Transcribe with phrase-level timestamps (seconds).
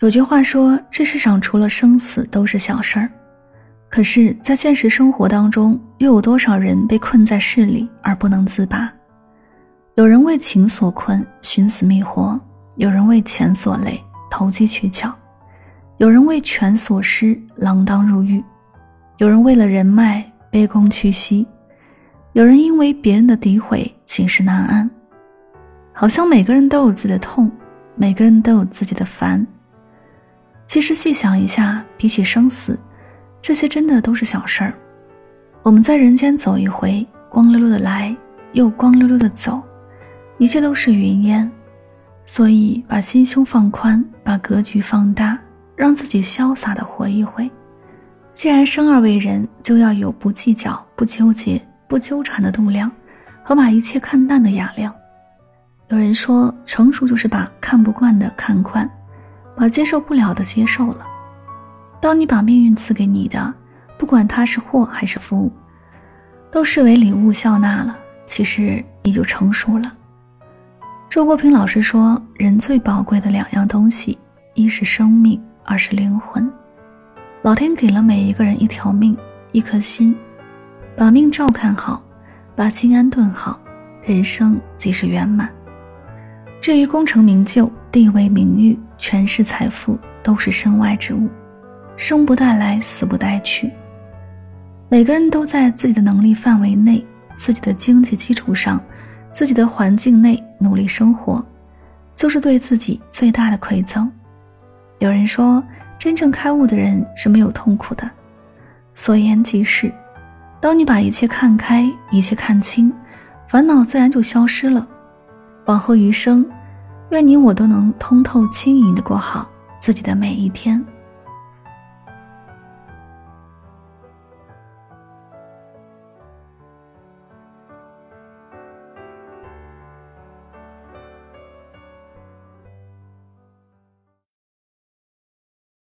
[0.00, 3.08] 有句话说，这世上除了生死都是小事儿。
[3.88, 8.92] 可是，在现实生活当中，又有多少人被困在事里而不能自拔？
[9.94, 12.38] 有人为情所困，寻死觅活；
[12.76, 13.98] 有人为钱所累，
[14.30, 15.08] 投机取巧；
[15.96, 18.42] 有人为权所失，锒铛入狱；
[19.16, 20.22] 有人为了人脉，
[20.52, 21.46] 卑躬屈膝；
[22.34, 24.90] 有人因为别人的诋毁，寝食难安。
[25.94, 27.50] 好像每个人都有自己的痛，
[27.94, 29.44] 每个人都有自己的烦。
[30.66, 32.78] 其实细想一下，比起生死，
[33.40, 34.74] 这些真的都是小事儿。
[35.62, 38.14] 我们在人间走一回，光溜溜的来，
[38.52, 39.62] 又光溜溜的走，
[40.38, 41.50] 一切都是云烟。
[42.24, 45.38] 所以，把心胸放宽，把格局放大，
[45.76, 47.48] 让自己潇洒的活一回。
[48.34, 52.90] 既然生而为人，就要有不计较、不纠结、不纠缠的度量，
[53.44, 54.92] 和把一切看淡的雅量。
[55.88, 58.90] 有人说，成熟就是把看不惯的看宽，
[59.56, 61.06] 把接受不了的接受了。
[62.00, 63.52] 当你把命运赐给你的，
[63.96, 65.50] 不管它是祸还是福，
[66.50, 67.96] 都视为礼物笑纳了，
[68.26, 69.92] 其实你就成熟了。
[71.08, 74.18] 周国平老师说，人最宝贵的两样东西，
[74.54, 76.50] 一是生命，二是灵魂。
[77.42, 79.16] 老天给了每一个人一条命，
[79.52, 80.14] 一颗心，
[80.96, 82.02] 把命照看好，
[82.54, 83.58] 把心安顿好，
[84.04, 85.48] 人生即是圆满。
[86.60, 91.30] 至于功成名就、地位名誉、权势财富，都是身外之物，
[91.96, 93.72] 生不带来，死不带去。
[94.90, 97.02] 每个人都在自己的能力范围内、
[97.36, 98.78] 自己的经济基础上、
[99.32, 101.42] 自己的环境内努力生活，
[102.14, 104.12] 就是对自己最大的馈赠。
[104.98, 105.64] 有人说，
[105.98, 108.06] 真正开悟的人是没有痛苦的，
[108.92, 109.90] 所言即是。
[110.60, 112.92] 当你把一切看开，一切看清，
[113.48, 114.86] 烦恼自然就消失了。
[115.64, 116.44] 往后余生。
[117.10, 119.48] 愿你我都能通透轻盈的过好
[119.80, 120.84] 自己的每一天。